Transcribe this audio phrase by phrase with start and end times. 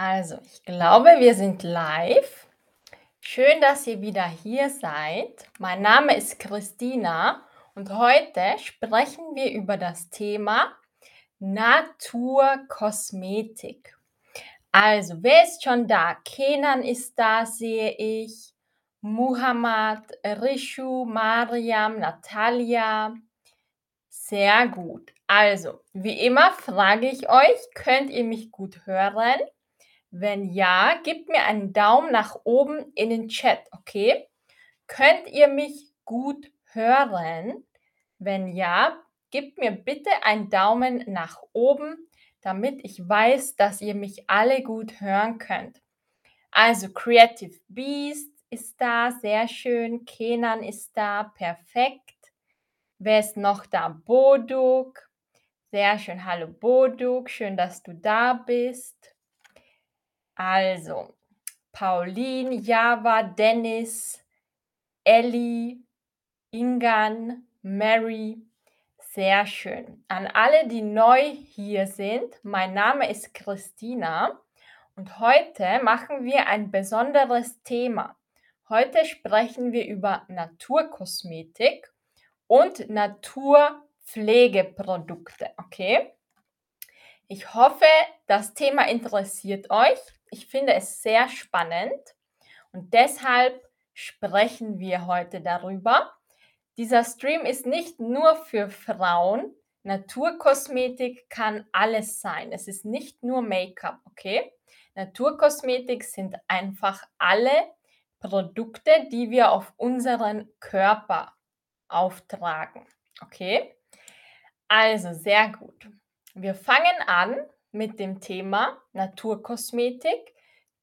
[0.00, 2.46] Also, ich glaube, wir sind live.
[3.18, 5.44] Schön, dass ihr wieder hier seid.
[5.58, 10.72] Mein Name ist Christina und heute sprechen wir über das Thema
[11.40, 13.98] Naturkosmetik.
[14.70, 16.14] Also, wer ist schon da?
[16.24, 18.54] Kenan ist da, sehe ich.
[19.00, 23.16] Muhammad, Rishu, Mariam, Natalia.
[24.08, 25.12] Sehr gut.
[25.26, 29.40] Also, wie immer frage ich euch, könnt ihr mich gut hören?
[30.10, 34.26] Wenn ja, gebt mir einen Daumen nach oben in den Chat, okay?
[34.86, 37.64] Könnt ihr mich gut hören?
[38.18, 42.08] Wenn ja, gebt mir bitte einen Daumen nach oben,
[42.40, 45.82] damit ich weiß, dass ihr mich alle gut hören könnt.
[46.50, 50.06] Also Creative Beast ist da, sehr schön.
[50.06, 52.32] Kenan ist da, perfekt.
[52.98, 53.88] Wer ist noch da?
[53.88, 55.08] Boduk.
[55.70, 56.24] Sehr schön.
[56.24, 59.17] Hallo Boduk, schön, dass du da bist.
[60.38, 61.14] Also,
[61.72, 64.24] Pauline, Java, Dennis,
[65.02, 65.82] Ellie,
[66.52, 68.40] Ingan, Mary.
[69.00, 70.04] Sehr schön.
[70.06, 74.40] An alle, die neu hier sind, mein Name ist Christina
[74.94, 78.16] und heute machen wir ein besonderes Thema.
[78.68, 81.92] Heute sprechen wir über Naturkosmetik
[82.46, 86.12] und Naturpflegeprodukte, okay?
[87.26, 87.86] Ich hoffe,
[88.28, 89.98] das Thema interessiert euch.
[90.30, 92.14] Ich finde es sehr spannend
[92.72, 93.62] und deshalb
[93.94, 96.12] sprechen wir heute darüber.
[96.76, 99.54] Dieser Stream ist nicht nur für Frauen.
[99.82, 102.52] Naturkosmetik kann alles sein.
[102.52, 104.52] Es ist nicht nur Make-up, okay?
[104.94, 107.72] Naturkosmetik sind einfach alle
[108.20, 111.34] Produkte, die wir auf unseren Körper
[111.88, 112.86] auftragen,
[113.22, 113.74] okay?
[114.68, 115.88] Also sehr gut.
[116.34, 117.36] Wir fangen an
[117.72, 120.34] mit dem Thema Naturkosmetik.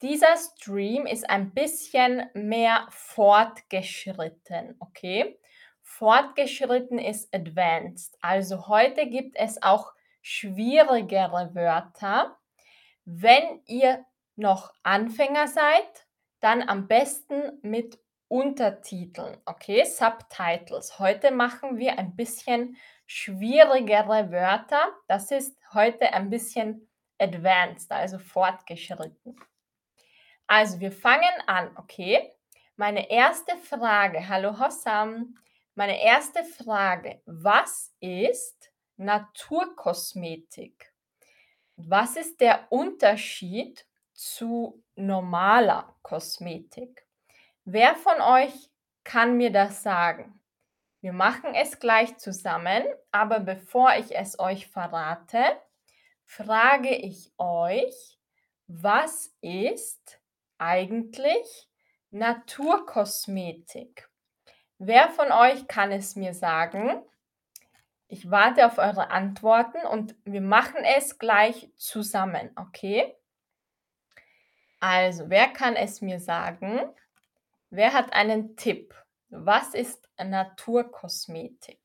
[0.01, 5.39] Dieser Stream ist ein bisschen mehr fortgeschritten, okay?
[5.81, 8.17] Fortgeschritten ist advanced.
[8.21, 12.37] Also heute gibt es auch schwierigere Wörter.
[13.05, 16.07] Wenn ihr noch Anfänger seid,
[16.39, 19.85] dann am besten mit Untertiteln, okay?
[19.85, 20.99] Subtitles.
[20.99, 24.93] Heute machen wir ein bisschen schwierigere Wörter.
[25.07, 26.87] Das ist heute ein bisschen
[27.19, 29.39] advanced, also fortgeschritten.
[30.47, 32.31] Also wir fangen an, okay?
[32.75, 35.37] Meine erste Frage, hallo Hossam.
[35.75, 40.93] Meine erste Frage, was ist Naturkosmetik?
[41.77, 47.05] Was ist der Unterschied zu normaler Kosmetik?
[47.65, 48.69] Wer von euch
[49.03, 50.39] kann mir das sagen?
[51.05, 55.55] Wir machen es gleich zusammen, aber bevor ich es euch verrate,
[56.23, 58.17] frage ich euch,
[58.65, 60.19] was ist
[60.57, 61.69] eigentlich
[62.09, 64.09] Naturkosmetik?
[64.79, 66.99] Wer von euch kann es mir sagen?
[68.07, 73.15] Ich warte auf eure Antworten und wir machen es gleich zusammen, okay?
[74.79, 76.79] Also, wer kann es mir sagen?
[77.69, 78.95] Wer hat einen Tipp?
[79.37, 81.81] Was ist Naturkosmetik?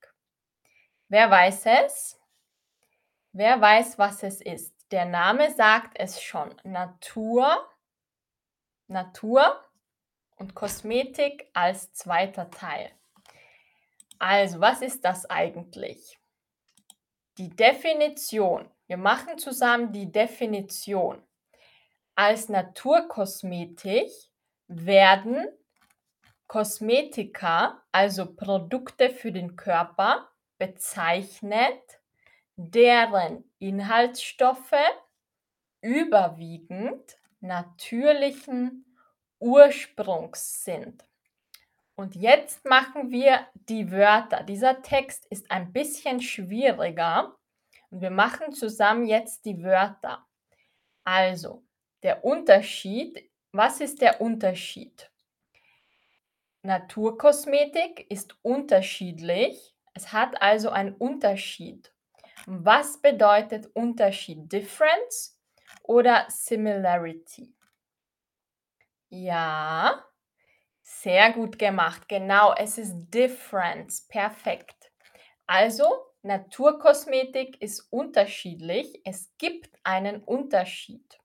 [1.08, 2.20] Wer weiß es?
[3.32, 4.74] Wer weiß, was es ist?
[4.92, 6.54] Der Name sagt es schon.
[6.62, 7.68] Natur,
[8.86, 9.64] Natur
[10.36, 12.90] und Kosmetik als zweiter Teil.
[14.18, 16.18] Also, was ist das eigentlich?
[17.38, 18.70] Die Definition.
[18.86, 21.22] Wir machen zusammen die Definition.
[22.14, 24.10] Als Naturkosmetik
[24.66, 25.48] werden
[26.50, 32.00] Kosmetika, also Produkte für den Körper, bezeichnet,
[32.56, 34.74] deren Inhaltsstoffe
[35.80, 38.84] überwiegend natürlichen
[39.38, 41.06] Ursprungs sind.
[41.94, 44.42] Und jetzt machen wir die Wörter.
[44.42, 47.36] Dieser Text ist ein bisschen schwieriger
[47.90, 50.26] und wir machen zusammen jetzt die Wörter.
[51.04, 51.62] Also,
[52.02, 55.12] der Unterschied, was ist der Unterschied?
[56.62, 59.74] Naturkosmetik ist unterschiedlich.
[59.94, 61.92] Es hat also einen Unterschied.
[62.46, 64.52] Was bedeutet Unterschied?
[64.52, 65.38] Difference
[65.82, 67.54] oder Similarity?
[69.08, 70.04] Ja,
[70.82, 72.08] sehr gut gemacht.
[72.08, 74.06] Genau, es ist Difference.
[74.08, 74.92] Perfekt.
[75.46, 75.86] Also,
[76.22, 79.00] Naturkosmetik ist unterschiedlich.
[79.04, 81.18] Es gibt einen Unterschied.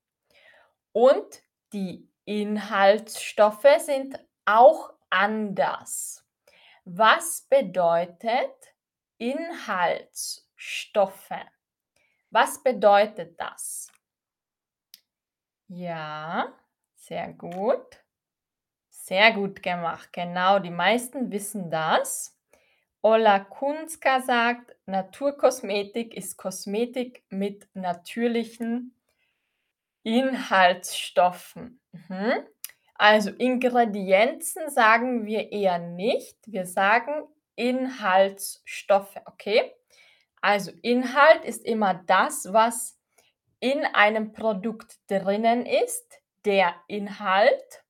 [0.94, 1.44] Und
[1.74, 6.24] die Inhaltsstoffe sind auch anders.
[6.84, 8.52] Was bedeutet
[9.18, 11.32] Inhaltsstoffe?
[12.30, 13.88] Was bedeutet das?
[15.68, 16.54] Ja,
[16.96, 18.04] sehr gut.
[18.90, 20.12] Sehr gut gemacht.
[20.12, 22.38] Genau, die meisten wissen das.
[23.02, 28.96] Ola Kunska sagt, Naturkosmetik ist Kosmetik mit natürlichen
[30.04, 31.80] Inhaltsstoffen.
[31.92, 32.48] Mhm.
[32.96, 36.38] Also Ingredienzen sagen wir eher nicht.
[36.46, 39.74] Wir sagen Inhaltsstoffe, okay?
[40.42, 42.98] Also Inhalt ist immer das, was
[43.60, 47.84] in einem Produkt drinnen ist, der Inhalt.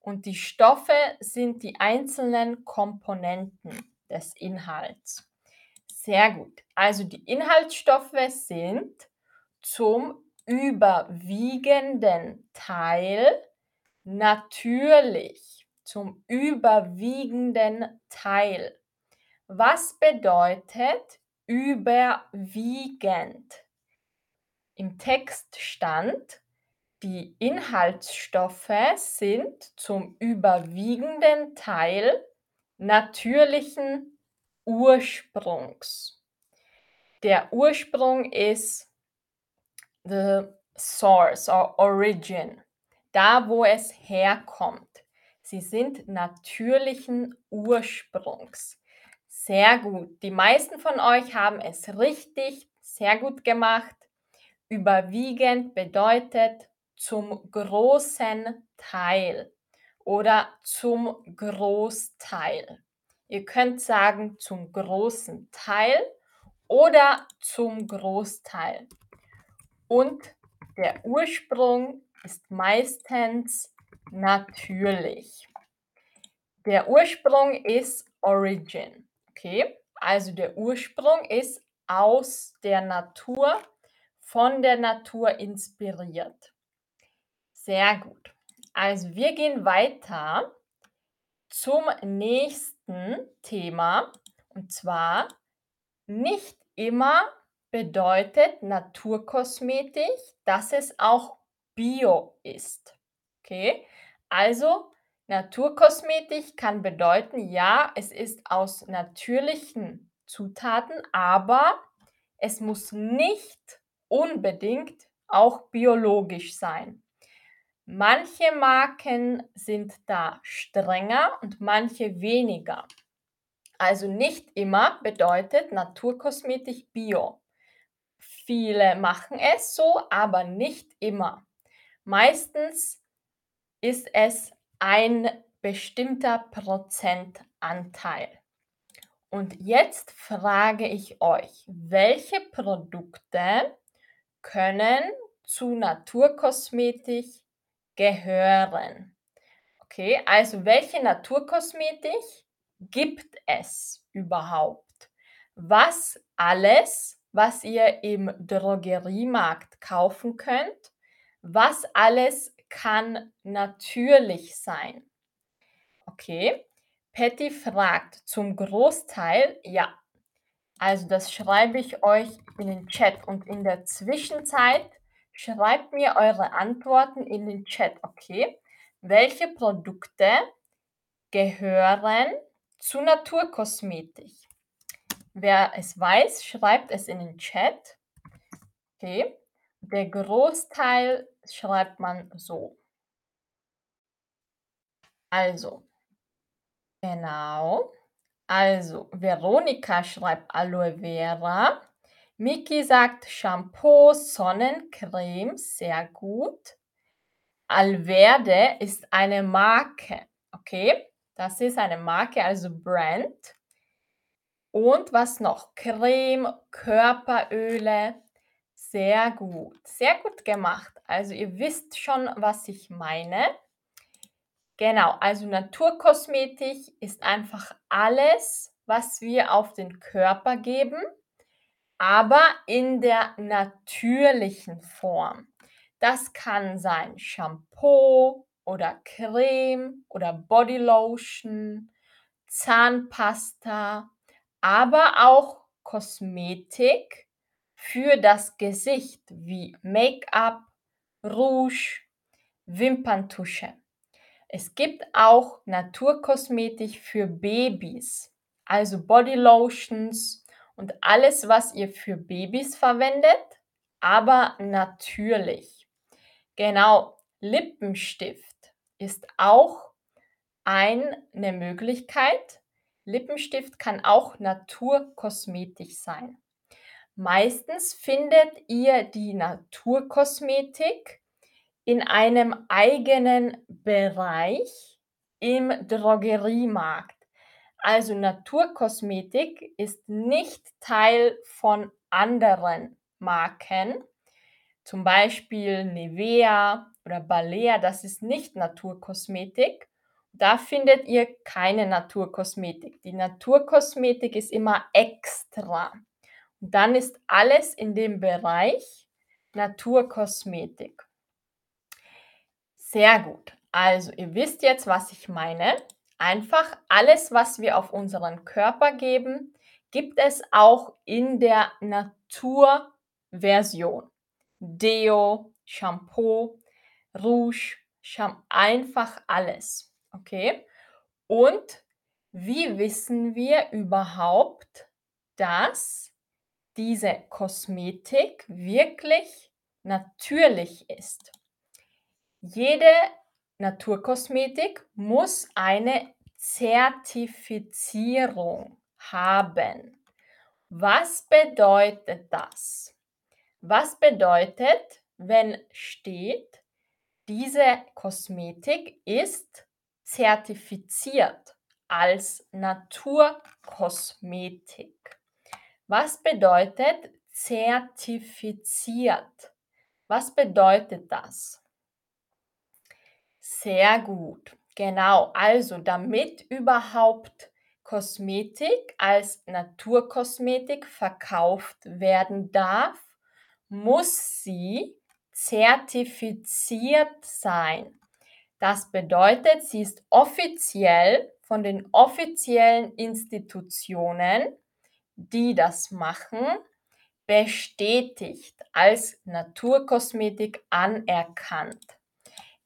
[0.00, 5.30] Und die Stoffe sind die einzelnen Komponenten des Inhalts.
[5.86, 6.62] Sehr gut.
[6.74, 9.08] Also die Inhaltsstoffe sind
[9.62, 13.42] zum überwiegenden Teil
[14.04, 15.66] natürlich.
[15.84, 18.78] Zum überwiegenden Teil.
[19.46, 22.14] Was bedeutet überwiegend?
[24.74, 26.40] Im Text stand,
[27.02, 32.24] die Inhaltsstoffe sind zum überwiegenden Teil
[32.78, 34.18] natürlichen
[34.64, 36.22] Ursprungs.
[37.22, 38.88] Der Ursprung ist
[40.04, 40.42] the
[40.76, 42.60] source or origin,
[43.12, 44.88] da wo es herkommt.
[45.42, 48.80] Sie sind natürlichen Ursprungs.
[49.28, 50.22] Sehr gut.
[50.22, 53.96] Die meisten von euch haben es richtig, sehr gut gemacht.
[54.68, 59.52] Überwiegend bedeutet zum großen Teil
[60.04, 62.82] oder zum Großteil.
[63.28, 66.00] Ihr könnt sagen zum großen Teil
[66.68, 68.88] oder zum Großteil.
[69.88, 70.22] Und
[70.76, 73.74] der Ursprung ist meistens
[74.10, 75.48] natürlich.
[76.64, 79.08] Der Ursprung ist Origin.
[79.30, 83.60] Okay, also der Ursprung ist aus der Natur,
[84.20, 86.54] von der Natur inspiriert.
[87.52, 88.34] Sehr gut.
[88.72, 90.54] Also wir gehen weiter
[91.50, 94.10] zum nächsten Thema
[94.48, 95.28] und zwar
[96.06, 97.22] nicht immer
[97.70, 100.10] bedeutet Naturkosmetik,
[100.44, 101.41] dass es auch
[101.74, 102.98] Bio ist.
[103.42, 103.86] Okay,
[104.28, 104.92] also
[105.26, 111.80] Naturkosmetik kann bedeuten, ja, es ist aus natürlichen Zutaten, aber
[112.38, 117.02] es muss nicht unbedingt auch biologisch sein.
[117.84, 122.86] Manche Marken sind da strenger und manche weniger.
[123.78, 127.42] Also nicht immer bedeutet Naturkosmetik Bio.
[128.18, 131.44] Viele machen es so, aber nicht immer.
[132.04, 133.00] Meistens
[133.80, 134.50] ist es
[134.80, 138.28] ein bestimmter Prozentanteil.
[139.30, 143.76] Und jetzt frage ich euch, welche Produkte
[144.42, 145.00] können
[145.44, 147.26] zu Naturkosmetik
[147.94, 149.16] gehören?
[149.80, 152.12] Okay, also welche Naturkosmetik
[152.80, 155.10] gibt es überhaupt?
[155.54, 160.91] Was alles, was ihr im Drogeriemarkt kaufen könnt,
[161.42, 165.04] was alles kann natürlich sein.
[166.06, 166.64] Okay,
[167.12, 169.92] Patty fragt zum Großteil, ja.
[170.78, 174.90] Also das schreibe ich euch in den Chat und in der Zwischenzeit
[175.32, 178.58] schreibt mir eure Antworten in den Chat, okay?
[179.00, 180.30] Welche Produkte
[181.30, 182.32] gehören
[182.78, 184.32] zu Naturkosmetik?
[185.34, 187.98] Wer es weiß, schreibt es in den Chat.
[188.96, 189.36] Okay.
[189.82, 192.78] Der Großteil schreibt man so.
[195.30, 195.88] Also,
[197.00, 197.92] genau.
[198.46, 201.80] Also, Veronika schreibt Aloe Vera.
[202.36, 206.76] Miki sagt Shampoo, Sonnencreme, sehr gut.
[207.68, 211.06] Alverde ist eine Marke, okay?
[211.34, 213.56] Das ist eine Marke, also Brand.
[214.70, 215.74] Und was noch?
[215.74, 218.22] Creme, Körperöle,
[218.92, 220.92] sehr gut, sehr gut gemacht.
[221.06, 223.46] Also ihr wisst schon, was ich meine.
[224.76, 231.02] Genau, also Naturkosmetik ist einfach alles, was wir auf den Körper geben,
[231.96, 235.48] aber in der natürlichen Form.
[235.98, 241.94] Das kann sein Shampoo oder Creme oder Bodylotion,
[242.46, 244.10] Zahnpasta,
[244.60, 247.26] aber auch Kosmetik
[247.84, 250.62] für das Gesicht wie Make-up,
[251.24, 252.02] Rouge,
[252.64, 253.74] Wimperntusche.
[254.46, 258.32] Es gibt auch Naturkosmetik für Babys,
[258.64, 260.46] also Bodylotions
[260.76, 263.60] und alles, was ihr für Babys verwendet,
[263.98, 265.88] aber natürlich.
[266.54, 269.90] Genau, Lippenstift ist auch
[270.62, 272.62] eine Möglichkeit.
[273.04, 276.41] Lippenstift kann auch Naturkosmetik sein.
[277.14, 281.20] Meistens findet ihr die Naturkosmetik
[281.84, 284.98] in einem eigenen Bereich
[285.40, 287.16] im Drogeriemarkt.
[287.78, 294.04] Also Naturkosmetik ist nicht Teil von anderen Marken,
[294.84, 299.88] zum Beispiel Nivea oder Balea, das ist nicht Naturkosmetik.
[300.32, 303.00] Da findet ihr keine Naturkosmetik.
[303.02, 305.92] Die Naturkosmetik ist immer extra.
[306.64, 309.08] Dann ist alles in dem Bereich
[309.52, 311.02] Naturkosmetik.
[312.76, 313.56] Sehr gut.
[313.72, 315.82] Also, ihr wisst jetzt, was ich meine.
[316.18, 319.56] Einfach alles, was wir auf unseren Körper geben,
[319.90, 324.08] gibt es auch in der Naturversion.
[324.60, 326.60] Deo, Shampoo,
[327.20, 329.92] Rouge, Shampoo, einfach alles.
[330.12, 330.64] Okay?
[331.26, 331.82] Und
[332.30, 334.88] wie wissen wir überhaupt,
[335.34, 336.11] dass
[336.82, 339.52] diese Kosmetik wirklich
[339.84, 341.30] natürlich ist?
[342.40, 342.92] Jede
[343.58, 350.04] Naturkosmetik muss eine Zertifizierung haben.
[350.70, 352.96] Was bedeutet das?
[353.60, 356.64] Was bedeutet, wenn steht,
[357.28, 359.68] diese Kosmetik ist
[360.02, 361.54] zertifiziert
[361.86, 365.21] als Naturkosmetik?
[365.92, 369.52] Was bedeutet zertifiziert?
[370.06, 371.62] Was bedeutet das?
[373.38, 374.56] Sehr gut.
[374.74, 375.32] Genau.
[375.34, 377.50] Also, damit überhaupt
[377.82, 382.98] Kosmetik als Naturkosmetik verkauft werden darf,
[383.68, 384.96] muss sie
[385.30, 388.00] zertifiziert sein.
[388.58, 394.56] Das bedeutet, sie ist offiziell von den offiziellen Institutionen,
[395.16, 396.46] die das machen,
[397.26, 401.98] bestätigt als Naturkosmetik anerkannt.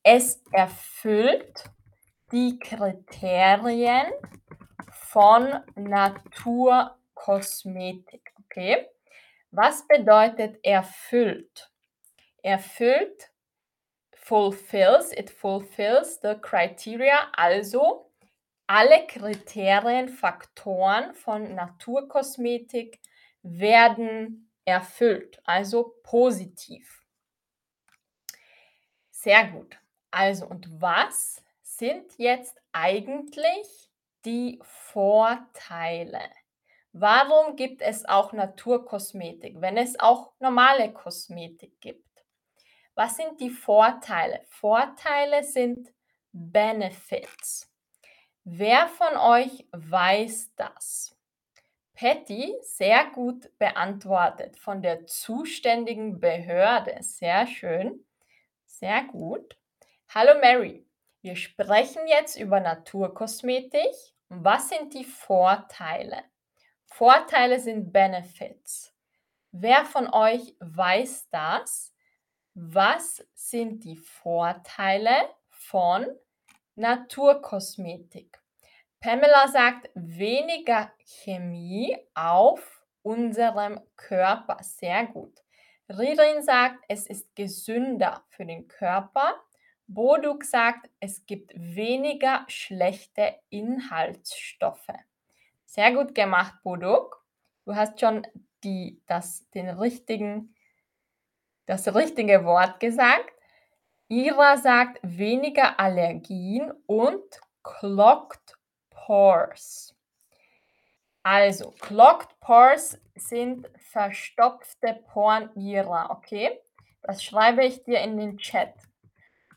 [0.03, 1.65] Es erfüllt
[2.33, 4.07] die Kriterien
[4.91, 8.33] von Naturkosmetik.
[8.45, 8.89] Okay?
[9.51, 11.71] Was bedeutet erfüllt?
[12.43, 13.31] Erfüllt
[14.13, 18.06] fulfills, it fulfills the criteria, also
[18.67, 23.01] alle Kriterien, Faktoren von Naturkosmetik
[23.43, 27.05] werden erfüllt, also positiv.
[29.11, 29.79] Sehr gut.
[30.11, 33.91] Also, und was sind jetzt eigentlich
[34.25, 36.21] die Vorteile?
[36.93, 42.25] Warum gibt es auch Naturkosmetik, wenn es auch normale Kosmetik gibt?
[42.95, 44.41] Was sind die Vorteile?
[44.49, 45.93] Vorteile sind
[46.33, 47.71] Benefits.
[48.49, 51.19] Wer von euch weiß das?
[51.95, 56.97] Patty, sehr gut beantwortet von der zuständigen Behörde.
[57.01, 58.07] Sehr schön.
[58.65, 59.59] Sehr gut.
[60.15, 60.87] Hallo Mary,
[61.23, 63.93] wir sprechen jetzt über Naturkosmetik.
[64.29, 66.23] Was sind die Vorteile?
[66.85, 68.95] Vorteile sind Benefits.
[69.51, 71.93] Wer von euch weiß das?
[72.55, 76.07] Was sind die Vorteile von
[76.77, 78.39] Naturkosmetik?
[79.01, 84.59] Pamela sagt weniger Chemie auf unserem Körper.
[84.63, 85.43] Sehr gut.
[85.89, 89.37] Ririn sagt, es ist gesünder für den Körper.
[89.87, 94.93] Boduk sagt, es gibt weniger schlechte Inhaltsstoffe.
[95.65, 97.25] Sehr gut gemacht, Boduk.
[97.65, 98.27] Du hast schon
[98.65, 100.55] die, das, den richtigen,
[101.67, 103.36] das richtige Wort gesagt.
[104.09, 107.25] Ira sagt weniger Allergien und
[107.63, 108.57] clogged
[108.91, 109.95] pores.
[111.23, 116.61] Also, clogged pores sind verstopfte Poren Ira, okay?
[117.03, 118.75] Das schreibe ich dir in den Chat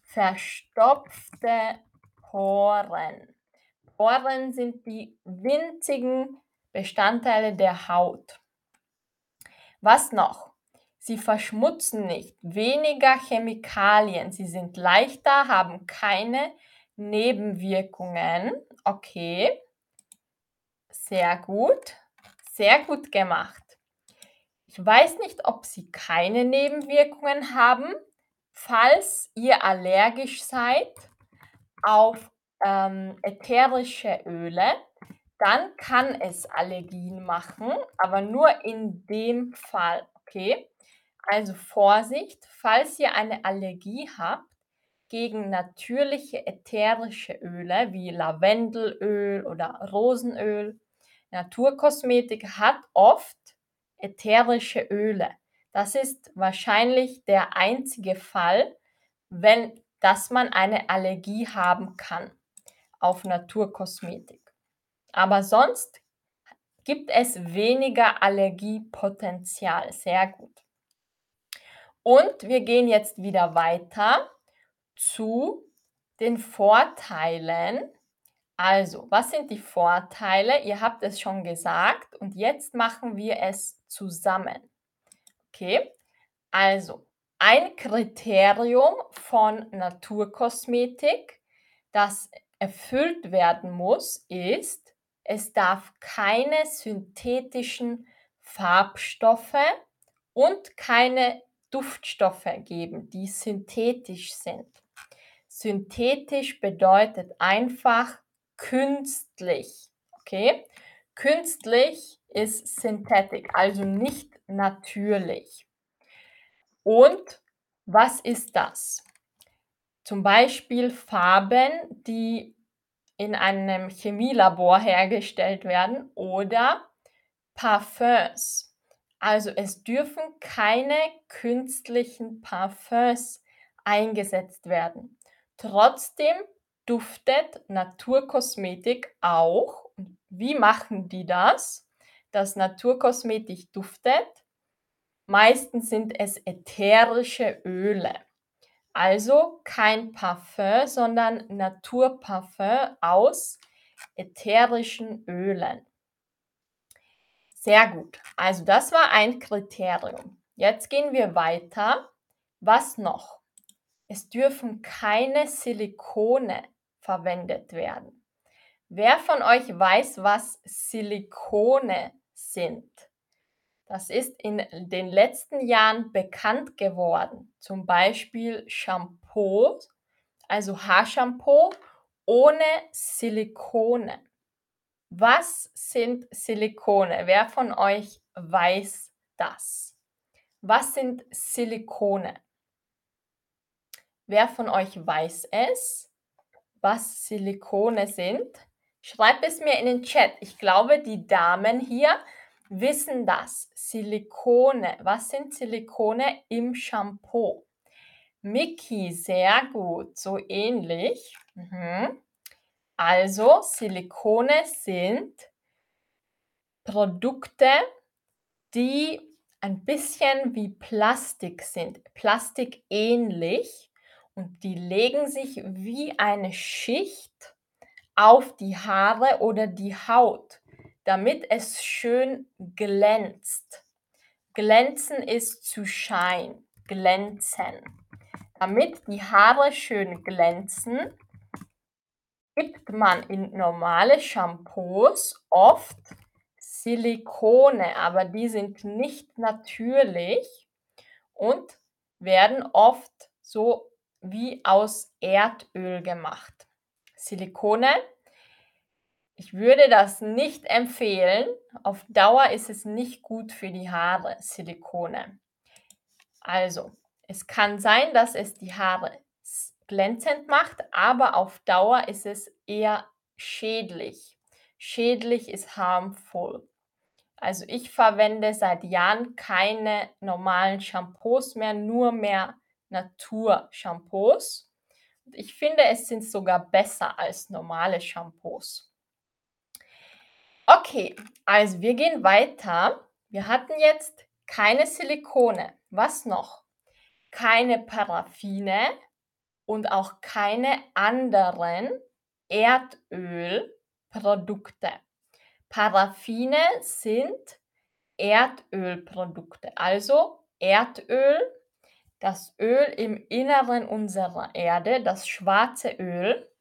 [0.10, 1.80] verstopfte
[2.16, 3.36] Poren.
[3.96, 6.42] Poren sind die winzigen
[6.72, 8.40] Bestandteile der Haut.
[9.82, 10.49] Was noch?
[11.10, 16.54] Sie verschmutzen nicht, weniger Chemikalien, sie sind leichter, haben keine
[16.98, 18.54] Nebenwirkungen.
[18.84, 19.60] Okay,
[20.92, 21.96] sehr gut,
[22.52, 23.64] sehr gut gemacht.
[24.68, 27.92] Ich weiß nicht, ob sie keine Nebenwirkungen haben,
[28.52, 30.94] Falls ihr allergisch seid
[31.82, 32.30] auf
[32.64, 34.74] ähm, ätherische Öle,
[35.40, 40.68] dann kann es Allergien machen, aber nur in dem Fall, okay?
[41.24, 44.46] Also Vorsicht, falls ihr eine Allergie habt,
[45.10, 50.80] gegen natürliche ätherische Öle wie Lavendelöl oder Rosenöl.
[51.32, 53.38] Naturkosmetik hat oft
[53.98, 55.30] ätherische Öle.
[55.72, 58.76] Das ist wahrscheinlich der einzige Fall,
[59.30, 62.32] wenn dass man eine Allergie haben kann
[63.00, 64.42] auf Naturkosmetik.
[65.12, 66.02] Aber sonst
[66.86, 69.92] gibt es weniger Allergiepotenzial.
[69.94, 70.64] Sehr gut.
[72.10, 74.32] Und wir gehen jetzt wieder weiter
[74.96, 75.64] zu
[76.20, 77.88] den Vorteilen.
[78.58, 80.64] Also, was sind die Vorteile?
[80.64, 84.58] Ihr habt es schon gesagt und jetzt machen wir es zusammen.
[85.50, 85.92] Okay,
[86.50, 87.06] also
[87.38, 91.40] ein Kriterium von Naturkosmetik,
[91.92, 98.08] das erfüllt werden muss, ist, es darf keine synthetischen
[98.42, 99.54] Farbstoffe
[100.34, 104.68] und keine Duftstoffe geben, die synthetisch sind.
[105.48, 108.20] Synthetisch bedeutet einfach
[108.58, 109.90] künstlich.
[110.22, 110.66] Okay?
[111.16, 115.68] Künstlich ist Synthetic, also nicht natürlich.
[116.84, 117.42] Und
[117.86, 119.04] was ist das?
[120.04, 122.56] Zum Beispiel Farben, die
[123.18, 126.90] in einem Chemielabor hergestellt werden oder
[127.54, 128.69] Parfums.
[129.20, 130.98] Also es dürfen keine
[131.28, 133.44] künstlichen Parfums
[133.84, 135.18] eingesetzt werden.
[135.58, 136.36] Trotzdem
[136.86, 139.90] duftet Naturkosmetik auch.
[140.30, 141.88] Wie machen die das?
[142.32, 144.28] Dass Naturkosmetik duftet?
[145.26, 148.14] Meistens sind es ätherische Öle.
[148.94, 153.60] Also kein Parfum, sondern Naturparfum aus
[154.16, 155.86] ätherischen Ölen.
[157.60, 158.22] Sehr gut.
[158.38, 160.42] Also das war ein Kriterium.
[160.56, 162.10] Jetzt gehen wir weiter.
[162.62, 163.40] Was noch?
[164.08, 166.64] Es dürfen keine Silikone
[167.00, 168.26] verwendet werden.
[168.88, 172.90] Wer von euch weiß, was Silikone sind?
[173.86, 177.54] Das ist in den letzten Jahren bekannt geworden.
[177.60, 179.80] Zum Beispiel Shampoo,
[180.48, 181.72] also Haarshampoo
[182.26, 184.29] ohne Silikone.
[185.10, 187.24] Was sind Silikone?
[187.26, 189.96] Wer von euch weiß das?
[190.62, 192.36] Was sind Silikone?
[194.28, 196.12] Wer von euch weiß es,
[196.82, 198.56] was Silikone sind?
[199.02, 200.34] Schreibt es mir in den Chat.
[200.42, 202.20] Ich glaube, die Damen hier
[202.70, 203.70] wissen das.
[203.74, 204.98] Silikone.
[205.02, 207.66] Was sind Silikone im Shampoo?
[208.42, 210.18] Mickey, sehr gut.
[210.18, 211.36] So ähnlich.
[211.56, 212.22] Mhm.
[213.00, 215.34] Also, Silikone sind
[216.84, 217.70] Produkte,
[218.74, 219.22] die
[219.62, 223.92] ein bisschen wie Plastik sind, plastikähnlich
[224.34, 227.56] und die legen sich wie eine Schicht
[228.16, 230.60] auf die Haare oder die Haut
[231.10, 233.84] damit es schön glänzt.
[234.54, 237.82] Glänzen ist zu shine, glänzen.
[238.60, 241.12] Damit die Haare schön glänzen,
[242.56, 245.98] gibt man in normale Shampoos oft
[246.58, 250.68] Silikone, aber die sind nicht natürlich
[251.34, 251.80] und
[252.20, 256.68] werden oft so wie aus Erdöl gemacht.
[257.16, 257.90] Silikone
[259.40, 261.48] ich würde das nicht empfehlen.
[261.84, 265.40] Auf Dauer ist es nicht gut für die Haare, Silikone.
[266.42, 266.92] Also,
[267.26, 269.18] es kann sein, dass es die Haare
[269.90, 274.38] glänzend macht, aber auf Dauer ist es eher schädlich.
[274.78, 276.70] Schädlich ist harmful.
[277.36, 282.56] Also ich verwende seit Jahren keine normalen Shampoos mehr, nur mehr
[282.90, 284.72] Natur-Shampoos.
[285.34, 288.94] Ich finde, es sind sogar besser als normale Shampoos.
[290.68, 293.08] Okay, also wir gehen weiter.
[293.30, 295.74] Wir hatten jetzt keine Silikone.
[295.90, 296.64] Was noch?
[297.32, 298.90] Keine Paraffine
[299.70, 301.92] und auch keine anderen
[302.48, 304.90] Erdölprodukte.
[305.70, 307.60] Paraffine sind
[308.18, 311.40] Erdölprodukte, also Erdöl,
[312.18, 316.52] das Öl im Inneren unserer Erde, das schwarze Öl,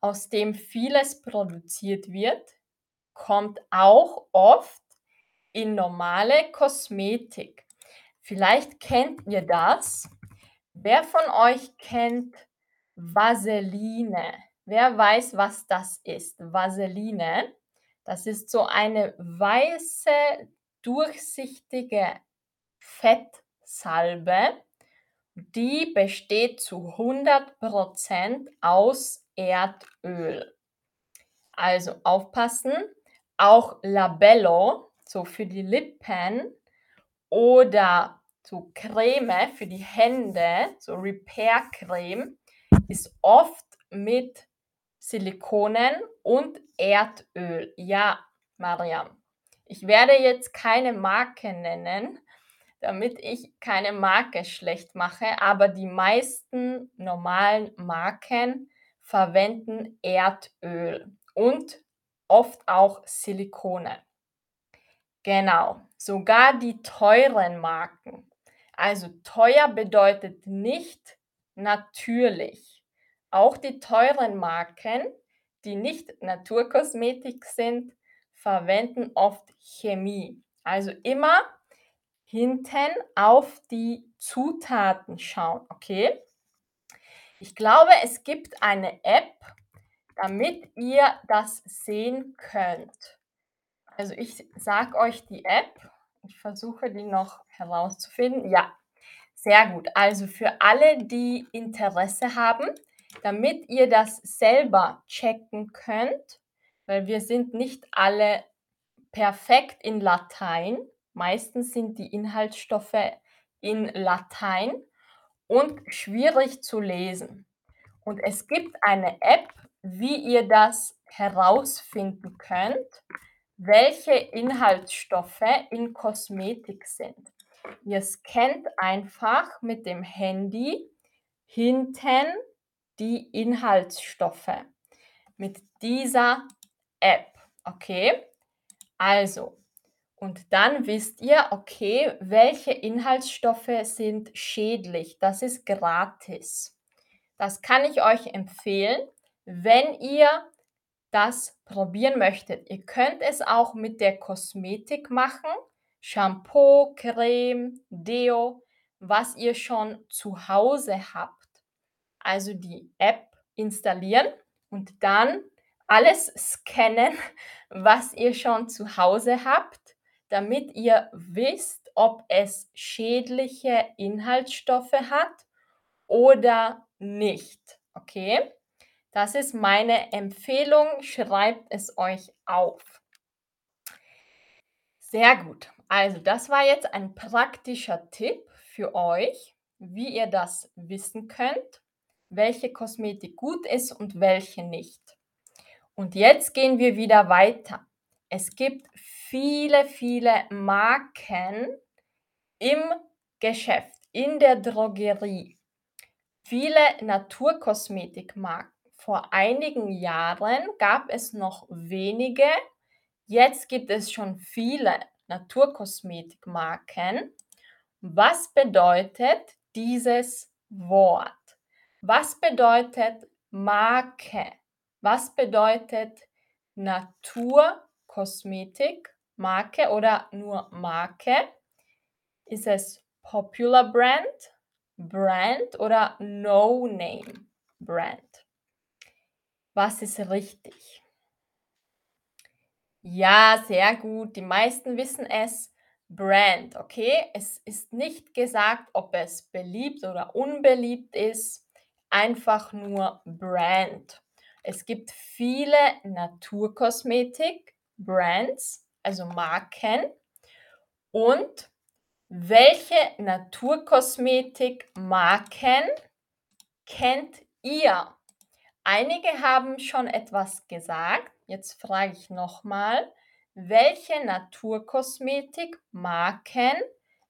[0.00, 2.56] aus dem vieles produziert wird,
[3.14, 4.82] kommt auch oft
[5.52, 7.64] in normale Kosmetik.
[8.22, 10.10] Vielleicht kennt ihr das.
[10.72, 12.34] Wer von euch kennt
[12.96, 14.34] Vaseline?
[14.64, 16.36] Wer weiß, was das ist?
[16.38, 17.54] Vaseline.
[18.04, 20.10] Das ist so eine weiße,
[20.82, 22.20] durchsichtige
[22.78, 24.62] Fettsalbe.
[25.34, 30.54] die besteht zu 100% aus Erdöl.
[31.52, 32.72] Also aufpassen,
[33.36, 36.54] auch Labello, so für die Lippen
[37.28, 42.38] oder so Creme für die Hände, so Repair-Creme,
[42.88, 44.48] ist oft mit
[44.98, 47.72] Silikonen und Erdöl.
[47.76, 48.18] Ja,
[48.56, 49.10] Mariam.
[49.64, 52.18] Ich werde jetzt keine Marke nennen,
[52.80, 58.70] damit ich keine Marke schlecht mache, aber die meisten normalen Marken
[59.00, 61.80] verwenden Erdöl und
[62.28, 64.02] oft auch Silikone.
[65.22, 68.30] Genau, sogar die teuren Marken.
[68.72, 71.18] Also teuer bedeutet nicht
[71.56, 72.75] natürlich.
[73.36, 75.12] Auch die teuren Marken,
[75.66, 77.92] die nicht Naturkosmetik sind,
[78.32, 80.42] verwenden oft Chemie.
[80.62, 81.42] Also immer
[82.24, 86.18] hinten auf die Zutaten schauen, okay?
[87.38, 89.34] Ich glaube, es gibt eine App,
[90.14, 93.18] damit ihr das sehen könnt.
[93.98, 95.90] Also ich sage euch die App.
[96.22, 98.50] Ich versuche die noch herauszufinden.
[98.50, 98.72] Ja,
[99.34, 99.88] sehr gut.
[99.94, 102.70] Also für alle, die Interesse haben,
[103.22, 106.40] damit ihr das selber checken könnt,
[106.86, 108.44] weil wir sind nicht alle
[109.12, 110.78] perfekt in Latein.
[111.12, 113.12] Meistens sind die Inhaltsstoffe
[113.60, 114.74] in Latein
[115.46, 117.46] und schwierig zu lesen.
[118.04, 119.48] Und es gibt eine App,
[119.82, 123.02] wie ihr das herausfinden könnt,
[123.56, 127.32] welche Inhaltsstoffe in Kosmetik sind.
[127.84, 130.88] Ihr scannt einfach mit dem Handy
[131.46, 132.26] hinten
[132.98, 134.64] die Inhaltsstoffe
[135.36, 136.46] mit dieser
[137.00, 137.26] App.
[137.64, 138.24] Okay?
[138.98, 139.58] Also,
[140.16, 145.18] und dann wisst ihr, okay, welche Inhaltsstoffe sind schädlich.
[145.18, 146.76] Das ist gratis.
[147.36, 149.06] Das kann ich euch empfehlen,
[149.44, 150.28] wenn ihr
[151.10, 152.68] das probieren möchtet.
[152.70, 155.50] Ihr könnt es auch mit der Kosmetik machen.
[156.00, 158.62] Shampoo, Creme, Deo,
[158.98, 161.45] was ihr schon zu Hause habt.
[162.26, 164.26] Also die App installieren
[164.68, 165.44] und dann
[165.86, 167.16] alles scannen,
[167.70, 169.96] was ihr schon zu Hause habt,
[170.28, 175.46] damit ihr wisst, ob es schädliche Inhaltsstoffe hat
[176.08, 177.78] oder nicht.
[177.94, 178.52] Okay?
[179.12, 180.88] Das ist meine Empfehlung.
[181.02, 183.00] Schreibt es euch auf.
[184.98, 185.70] Sehr gut.
[185.86, 191.82] Also, das war jetzt ein praktischer Tipp für euch, wie ihr das wissen könnt,
[192.28, 195.00] welche Kosmetik gut ist und welche nicht.
[195.94, 197.86] Und jetzt gehen wir wieder weiter.
[198.28, 201.76] Es gibt viele, viele Marken
[202.58, 202.82] im
[203.40, 205.58] Geschäft, in der Drogerie.
[206.44, 208.72] Viele Naturkosmetikmarken.
[208.94, 212.44] Vor einigen Jahren gab es noch wenige.
[213.26, 217.34] Jetzt gibt es schon viele Naturkosmetikmarken.
[218.00, 221.32] Was bedeutet dieses Wort?
[222.08, 224.52] Was bedeutet Marke?
[225.00, 226.20] Was bedeutet
[226.76, 231.48] Naturkosmetik, Marke oder nur Marke?
[232.44, 234.54] Ist es Popular Brand,
[234.96, 237.44] Brand oder No Name
[237.80, 238.46] Brand?
[239.74, 241.02] Was ist richtig?
[243.02, 244.36] Ja, sehr gut.
[244.36, 245.72] Die meisten wissen es.
[246.08, 247.32] Brand, okay?
[247.34, 251.65] Es ist nicht gesagt, ob es beliebt oder unbeliebt ist.
[252.10, 254.20] Einfach nur Brand.
[254.62, 260.12] Es gibt viele Naturkosmetik-Brands, also Marken.
[261.12, 261.70] Und
[262.28, 265.84] welche Naturkosmetik-Marken
[266.84, 268.12] kennt ihr?
[268.82, 271.30] Einige haben schon etwas gesagt.
[271.46, 273.12] Jetzt frage ich nochmal,
[273.54, 276.82] welche Naturkosmetik-Marken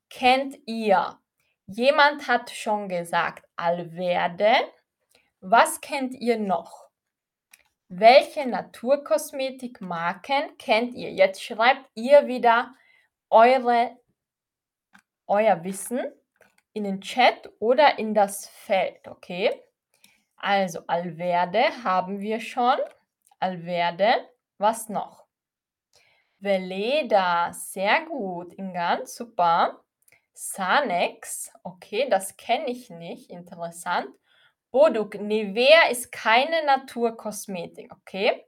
[0.08, 1.20] kennt ihr?
[1.68, 4.54] Jemand hat schon gesagt Alverde.
[5.40, 6.86] Was kennt ihr noch?
[7.88, 11.10] Welche Naturkosmetikmarken kennt ihr?
[11.12, 12.72] Jetzt schreibt ihr wieder
[13.30, 13.96] eure,
[15.26, 16.04] euer Wissen
[16.72, 19.60] in den Chat oder in das Feld, okay?
[20.36, 22.78] Also Alverde haben wir schon.
[23.40, 25.26] Alverde, was noch?
[26.38, 29.82] Veleda, sehr gut, Ingan, super.
[30.38, 34.08] Sanex, okay, das kenne ich nicht, interessant.
[34.70, 38.44] Boduk, Nivea ist keine Naturkosmetik, okay?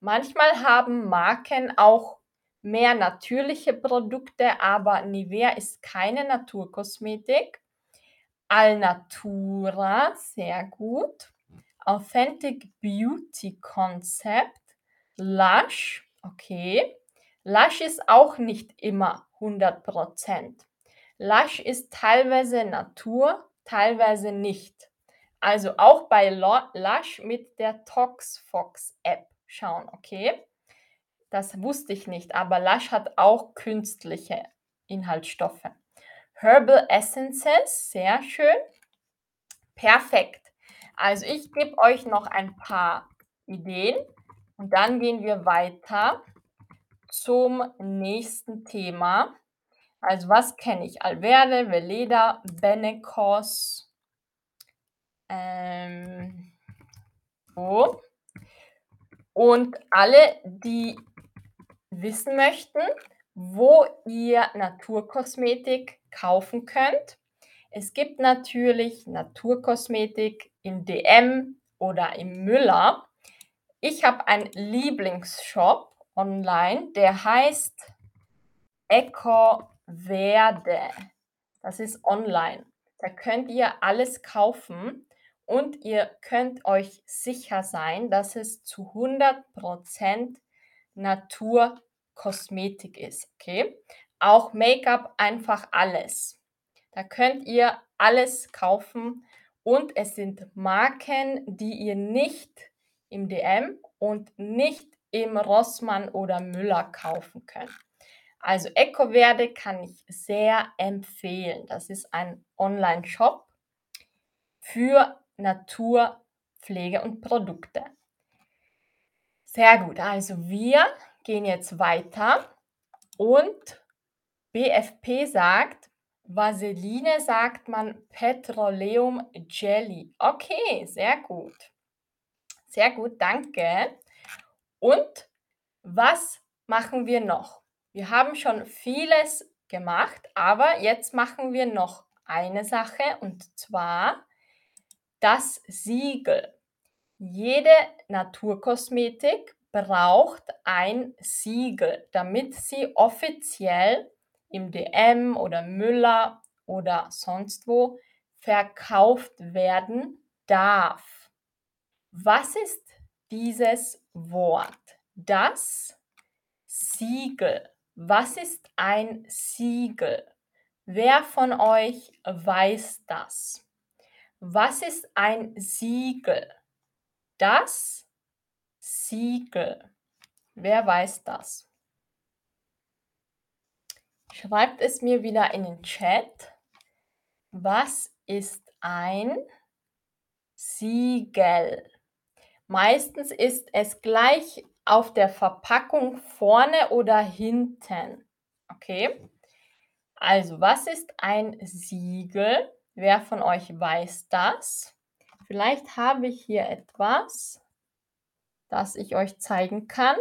[0.00, 2.18] Manchmal haben Marken auch
[2.60, 7.62] mehr natürliche Produkte, aber Nivea ist keine Naturkosmetik.
[8.48, 11.32] Alnatura, sehr gut.
[11.86, 14.60] Authentic Beauty Concept,
[15.16, 16.94] Lush, okay.
[17.42, 20.66] Lush ist auch nicht immer 100%.
[21.18, 24.90] Lush ist teilweise Natur, teilweise nicht.
[25.40, 30.40] Also auch bei Lush mit der ToxFox App schauen, okay?
[31.30, 34.44] Das wusste ich nicht, aber Lush hat auch künstliche
[34.86, 35.64] Inhaltsstoffe.
[36.34, 38.56] Herbal Essences, sehr schön.
[39.74, 40.52] Perfekt.
[40.96, 43.08] Also ich gebe euch noch ein paar
[43.46, 43.96] Ideen
[44.56, 46.22] und dann gehen wir weiter
[47.08, 49.34] zum nächsten Thema.
[50.02, 51.00] Also was kenne ich?
[51.02, 53.88] Alverde, Veleda, Benecos.
[55.28, 56.52] Ähm,
[57.54, 58.02] so.
[59.32, 60.98] Und alle, die
[61.90, 62.80] wissen möchten,
[63.34, 67.18] wo ihr Naturkosmetik kaufen könnt.
[67.70, 73.06] Es gibt natürlich Naturkosmetik im DM oder im Müller.
[73.80, 77.92] Ich habe einen Lieblingsshop online, der heißt
[78.88, 80.90] Eco Verde.
[81.62, 82.64] Das ist online.
[82.98, 85.06] Da könnt ihr alles kaufen
[85.44, 90.36] und ihr könnt euch sicher sein, dass es zu 100%
[90.94, 93.28] Naturkosmetik ist.
[93.34, 93.76] Okay?
[94.18, 96.40] Auch Make-up, einfach alles.
[96.92, 99.26] Da könnt ihr alles kaufen
[99.62, 102.70] und es sind Marken, die ihr nicht
[103.08, 107.70] im DM und nicht im Rossmann oder Müller kaufen könnt.
[108.42, 111.64] Also EcoVerde kann ich sehr empfehlen.
[111.68, 113.46] Das ist ein Online-Shop
[114.58, 117.84] für Naturpflege und Produkte.
[119.44, 120.84] Sehr gut, also wir
[121.24, 122.52] gehen jetzt weiter
[123.16, 123.80] und
[124.52, 125.90] BFP sagt,
[126.24, 130.14] Vaseline sagt man Petroleum Jelly.
[130.18, 131.70] Okay, sehr gut.
[132.66, 133.98] Sehr gut, danke.
[134.78, 135.28] Und
[135.82, 137.61] was machen wir noch?
[137.92, 144.24] Wir haben schon vieles gemacht, aber jetzt machen wir noch eine Sache und zwar
[145.20, 146.54] das Siegel.
[147.18, 147.70] Jede
[148.08, 154.10] Naturkosmetik braucht ein Siegel, damit sie offiziell
[154.48, 157.98] im DM oder Müller oder sonst wo
[158.38, 161.30] verkauft werden darf.
[162.10, 162.82] Was ist
[163.30, 164.98] dieses Wort?
[165.14, 165.98] Das
[166.66, 167.71] Siegel.
[167.94, 170.26] Was ist ein Siegel?
[170.86, 173.66] Wer von euch weiß das?
[174.40, 176.50] Was ist ein Siegel?
[177.38, 178.08] Das
[178.78, 179.90] Siegel.
[180.54, 181.68] Wer weiß das?
[184.32, 186.52] Schreibt es mir wieder in den Chat.
[187.50, 189.36] Was ist ein
[190.54, 191.88] Siegel?
[192.66, 198.24] Meistens ist es gleich auf der Verpackung vorne oder hinten.
[198.68, 199.28] Okay?
[200.14, 202.72] Also, was ist ein Siegel?
[202.94, 204.94] Wer von euch weiß das?
[205.46, 207.60] Vielleicht habe ich hier etwas,
[208.68, 210.16] das ich euch zeigen kann.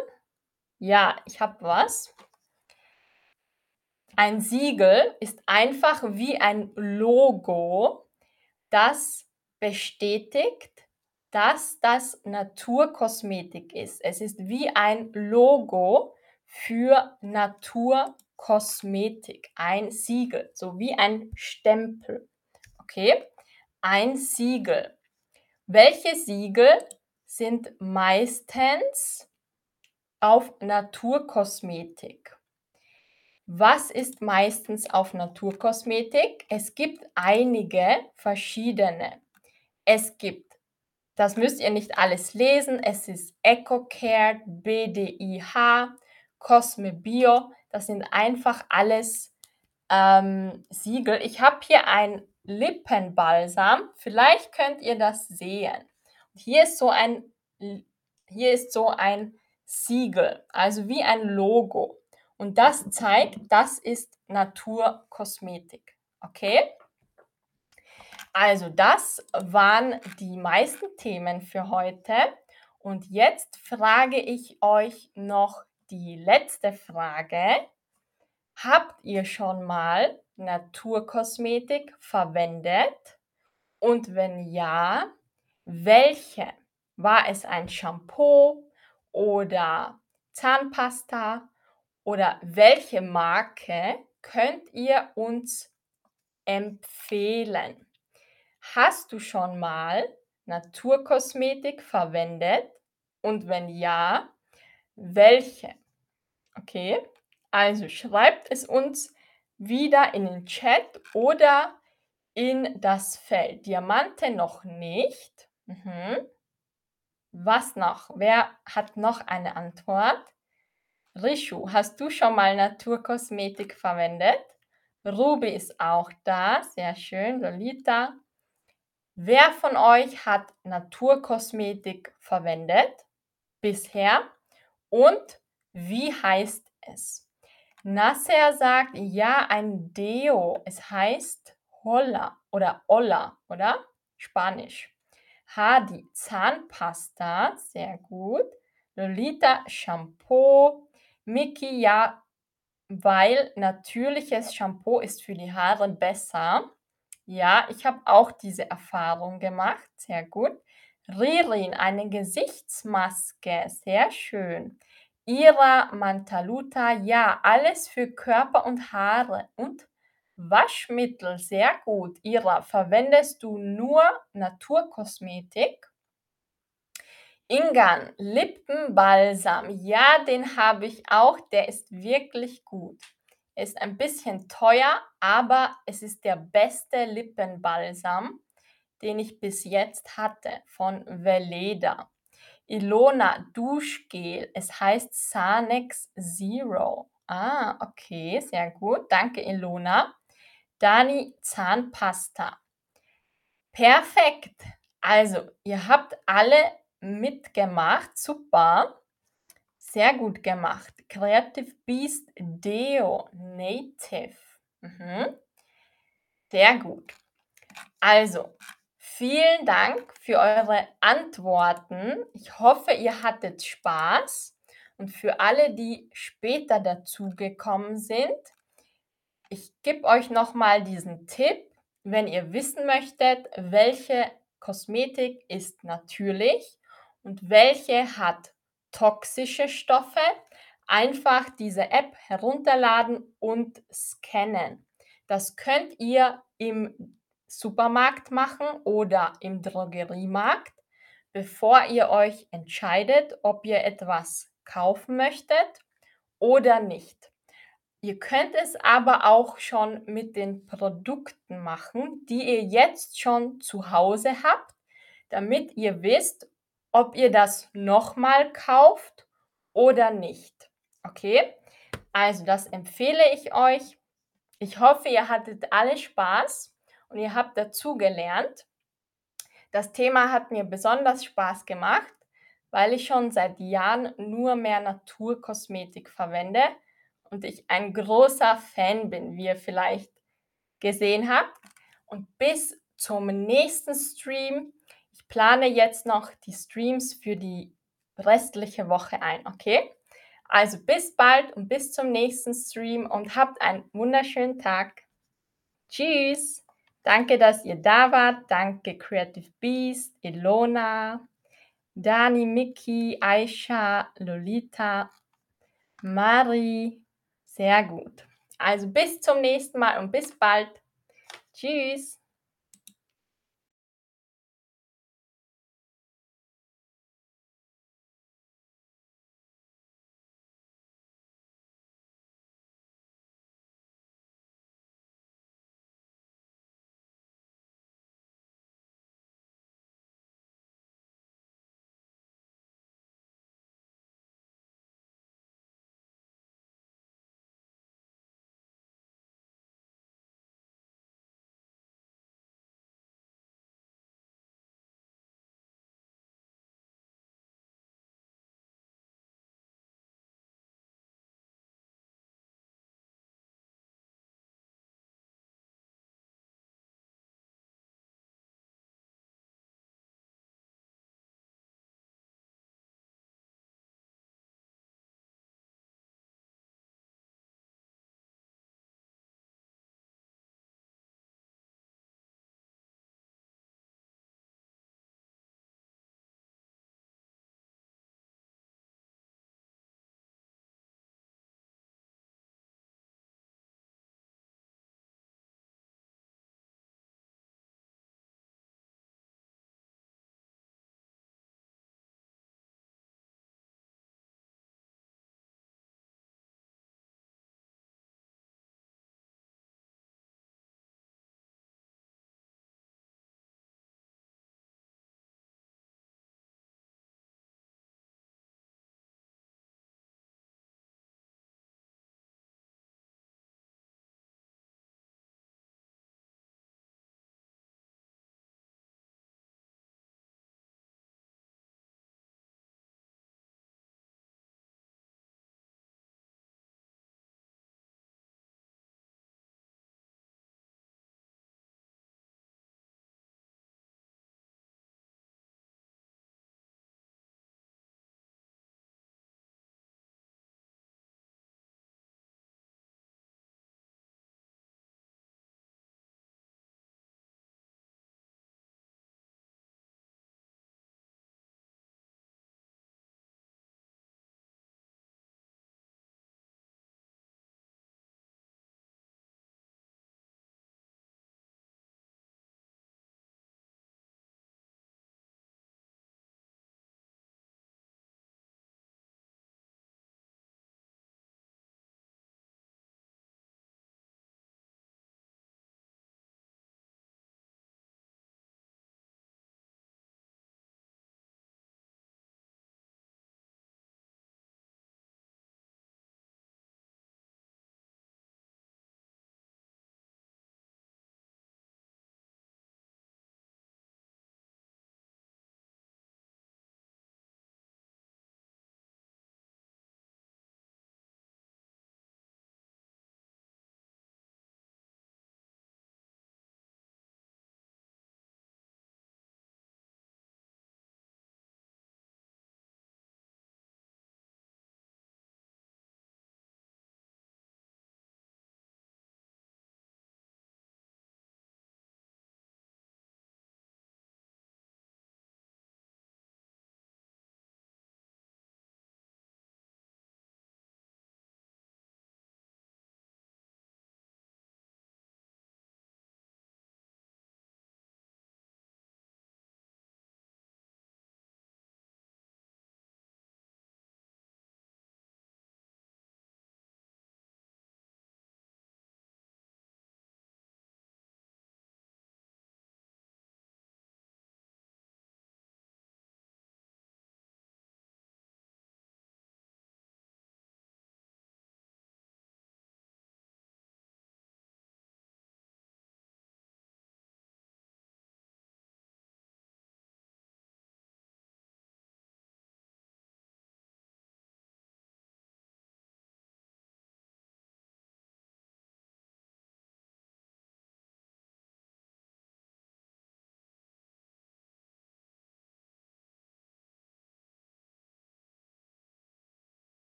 [0.79, 2.13] Ja, ich habe was.
[4.15, 8.09] Ein Siegel ist einfach wie ein Logo,
[8.69, 9.27] das
[9.59, 10.80] bestätigt,
[11.31, 14.03] dass das Naturkosmetik ist.
[14.03, 16.13] Es ist wie ein Logo
[16.45, 22.27] für Naturkosmetik, ein Siegel, so wie ein Stempel.
[22.79, 23.23] Okay,
[23.81, 24.97] ein Siegel.
[25.67, 26.67] Welche Siegel
[27.25, 29.29] sind meistens
[30.19, 32.35] auf Naturkosmetik?
[33.47, 36.45] Was ist meistens auf Naturkosmetik?
[36.49, 39.21] Es gibt einige verschiedene.
[39.85, 40.50] Es gibt,
[41.21, 45.91] das müsst ihr nicht alles lesen, es ist EcoCare, BDIH,
[46.39, 47.51] Cosme Bio.
[47.69, 49.31] Das sind einfach alles
[49.91, 51.19] ähm, Siegel.
[51.21, 53.91] Ich habe hier ein Lippenbalsam.
[53.97, 55.87] Vielleicht könnt ihr das sehen.
[56.33, 57.31] Hier ist so ein,
[58.27, 61.99] hier ist so ein Siegel, also wie ein Logo.
[62.37, 65.95] Und das zeigt, das ist Naturkosmetik.
[66.19, 66.71] Okay?
[68.33, 72.13] Also das waren die meisten Themen für heute.
[72.79, 77.67] Und jetzt frage ich euch noch die letzte Frage.
[78.55, 83.19] Habt ihr schon mal Naturkosmetik verwendet?
[83.79, 85.11] Und wenn ja,
[85.65, 86.53] welche?
[86.95, 88.63] War es ein Shampoo
[89.11, 89.99] oder
[90.33, 91.49] Zahnpasta
[92.03, 95.73] oder welche Marke könnt ihr uns
[96.45, 97.85] empfehlen?
[98.61, 100.07] Hast du schon mal
[100.45, 102.71] Naturkosmetik verwendet?
[103.21, 104.29] Und wenn ja,
[104.95, 105.75] welche?
[106.55, 106.99] Okay,
[107.51, 109.13] also schreibt es uns
[109.57, 111.75] wieder in den Chat oder
[112.33, 113.65] in das Feld.
[113.65, 115.49] Diamante noch nicht.
[115.65, 116.27] Mhm.
[117.31, 118.09] Was noch?
[118.15, 120.25] Wer hat noch eine Antwort?
[121.15, 124.39] Rishu, hast du schon mal Naturkosmetik verwendet?
[125.05, 127.41] Ruby ist auch da, sehr schön.
[127.41, 128.13] Lolita.
[129.23, 133.05] Wer von euch hat Naturkosmetik verwendet
[133.61, 134.23] bisher
[134.89, 135.39] und
[135.73, 137.29] wie heißt es?
[137.83, 140.63] Nasser sagt, ja, ein Deo.
[140.65, 143.85] Es heißt Holla oder Olla, oder?
[144.17, 144.91] Spanisch.
[145.55, 148.49] Hadi, Zahnpasta, sehr gut.
[148.95, 150.89] Lolita, Shampoo.
[151.25, 152.23] Miki, ja,
[152.89, 156.71] weil natürliches Shampoo ist für die Haare besser.
[157.31, 159.89] Ja, ich habe auch diese Erfahrung gemacht.
[159.95, 160.51] Sehr gut.
[161.07, 163.63] Ririn, eine Gesichtsmaske.
[163.69, 164.77] Sehr schön.
[165.25, 169.47] Ira Mantaluta, ja, alles für Körper und Haare.
[169.55, 169.87] Und
[170.35, 172.19] Waschmittel, sehr gut.
[172.21, 175.89] Ira, verwendest du nur Naturkosmetik?
[177.47, 179.69] Ingan, Lippenbalsam.
[179.69, 181.39] Ja, den habe ich auch.
[181.51, 182.99] Der ist wirklich gut.
[183.61, 188.39] Ist ein bisschen teuer, aber es ist der beste Lippenbalsam,
[189.03, 192.09] den ich bis jetzt hatte von Veleda.
[192.65, 194.49] Ilona Duschgel.
[194.55, 197.11] Es heißt Sanex Zero.
[197.27, 199.11] Ah, okay, sehr gut.
[199.11, 200.15] Danke, Ilona.
[200.79, 202.57] Dani Zahnpasta.
[203.71, 204.55] Perfekt.
[205.01, 208.17] Also, ihr habt alle mitgemacht.
[208.17, 209.00] Super.
[209.93, 210.93] Sehr gut gemacht.
[211.09, 214.37] Creative Beast Deo Native.
[214.79, 215.35] Mhm.
[216.49, 217.13] Sehr gut.
[217.99, 218.55] Also,
[218.97, 222.23] vielen Dank für eure Antworten.
[222.33, 224.55] Ich hoffe, ihr hattet Spaß.
[224.95, 228.39] Und für alle, die später dazugekommen sind,
[229.49, 231.69] ich gebe euch nochmal diesen Tipp,
[232.03, 236.79] wenn ihr wissen möchtet, welche Kosmetik ist natürlich
[237.23, 238.53] und welche hat
[238.91, 240.19] toxische Stoffe,
[240.87, 244.85] einfach diese App herunterladen und scannen.
[245.27, 250.73] Das könnt ihr im Supermarkt machen oder im Drogeriemarkt,
[251.33, 255.79] bevor ihr euch entscheidet, ob ihr etwas kaufen möchtet
[256.39, 257.31] oder nicht.
[258.01, 263.91] Ihr könnt es aber auch schon mit den Produkten machen, die ihr jetzt schon zu
[263.91, 264.73] Hause habt,
[265.29, 266.49] damit ihr wisst,
[266.91, 269.27] ob ihr das nochmal kauft
[269.73, 270.69] oder nicht.
[271.03, 271.53] Okay?
[272.11, 273.97] Also das empfehle ich euch.
[274.59, 276.75] Ich hoffe, ihr hattet alle Spaß
[277.09, 278.67] und ihr habt dazu gelernt.
[279.71, 282.13] Das Thema hat mir besonders Spaß gemacht,
[282.71, 286.61] weil ich schon seit Jahren nur mehr Naturkosmetik verwende
[287.23, 290.11] und ich ein großer Fan bin, wie ihr vielleicht
[290.79, 291.57] gesehen habt.
[292.05, 294.73] Und bis zum nächsten Stream
[295.27, 297.73] plane jetzt noch die Streams für die
[298.17, 299.91] restliche Woche ein, okay?
[300.47, 305.03] Also bis bald und bis zum nächsten Stream und habt einen wunderschönen Tag.
[305.89, 306.65] Tschüss.
[307.03, 308.49] Danke, dass ihr da wart.
[308.49, 311.25] Danke Creative Beast, Ilona,
[311.95, 315.09] Dani, Miki, Aisha, Lolita,
[316.01, 317.01] Mari.
[317.45, 318.27] Sehr gut.
[318.57, 320.69] Also bis zum nächsten Mal und bis bald.
[321.53, 322.20] Tschüss.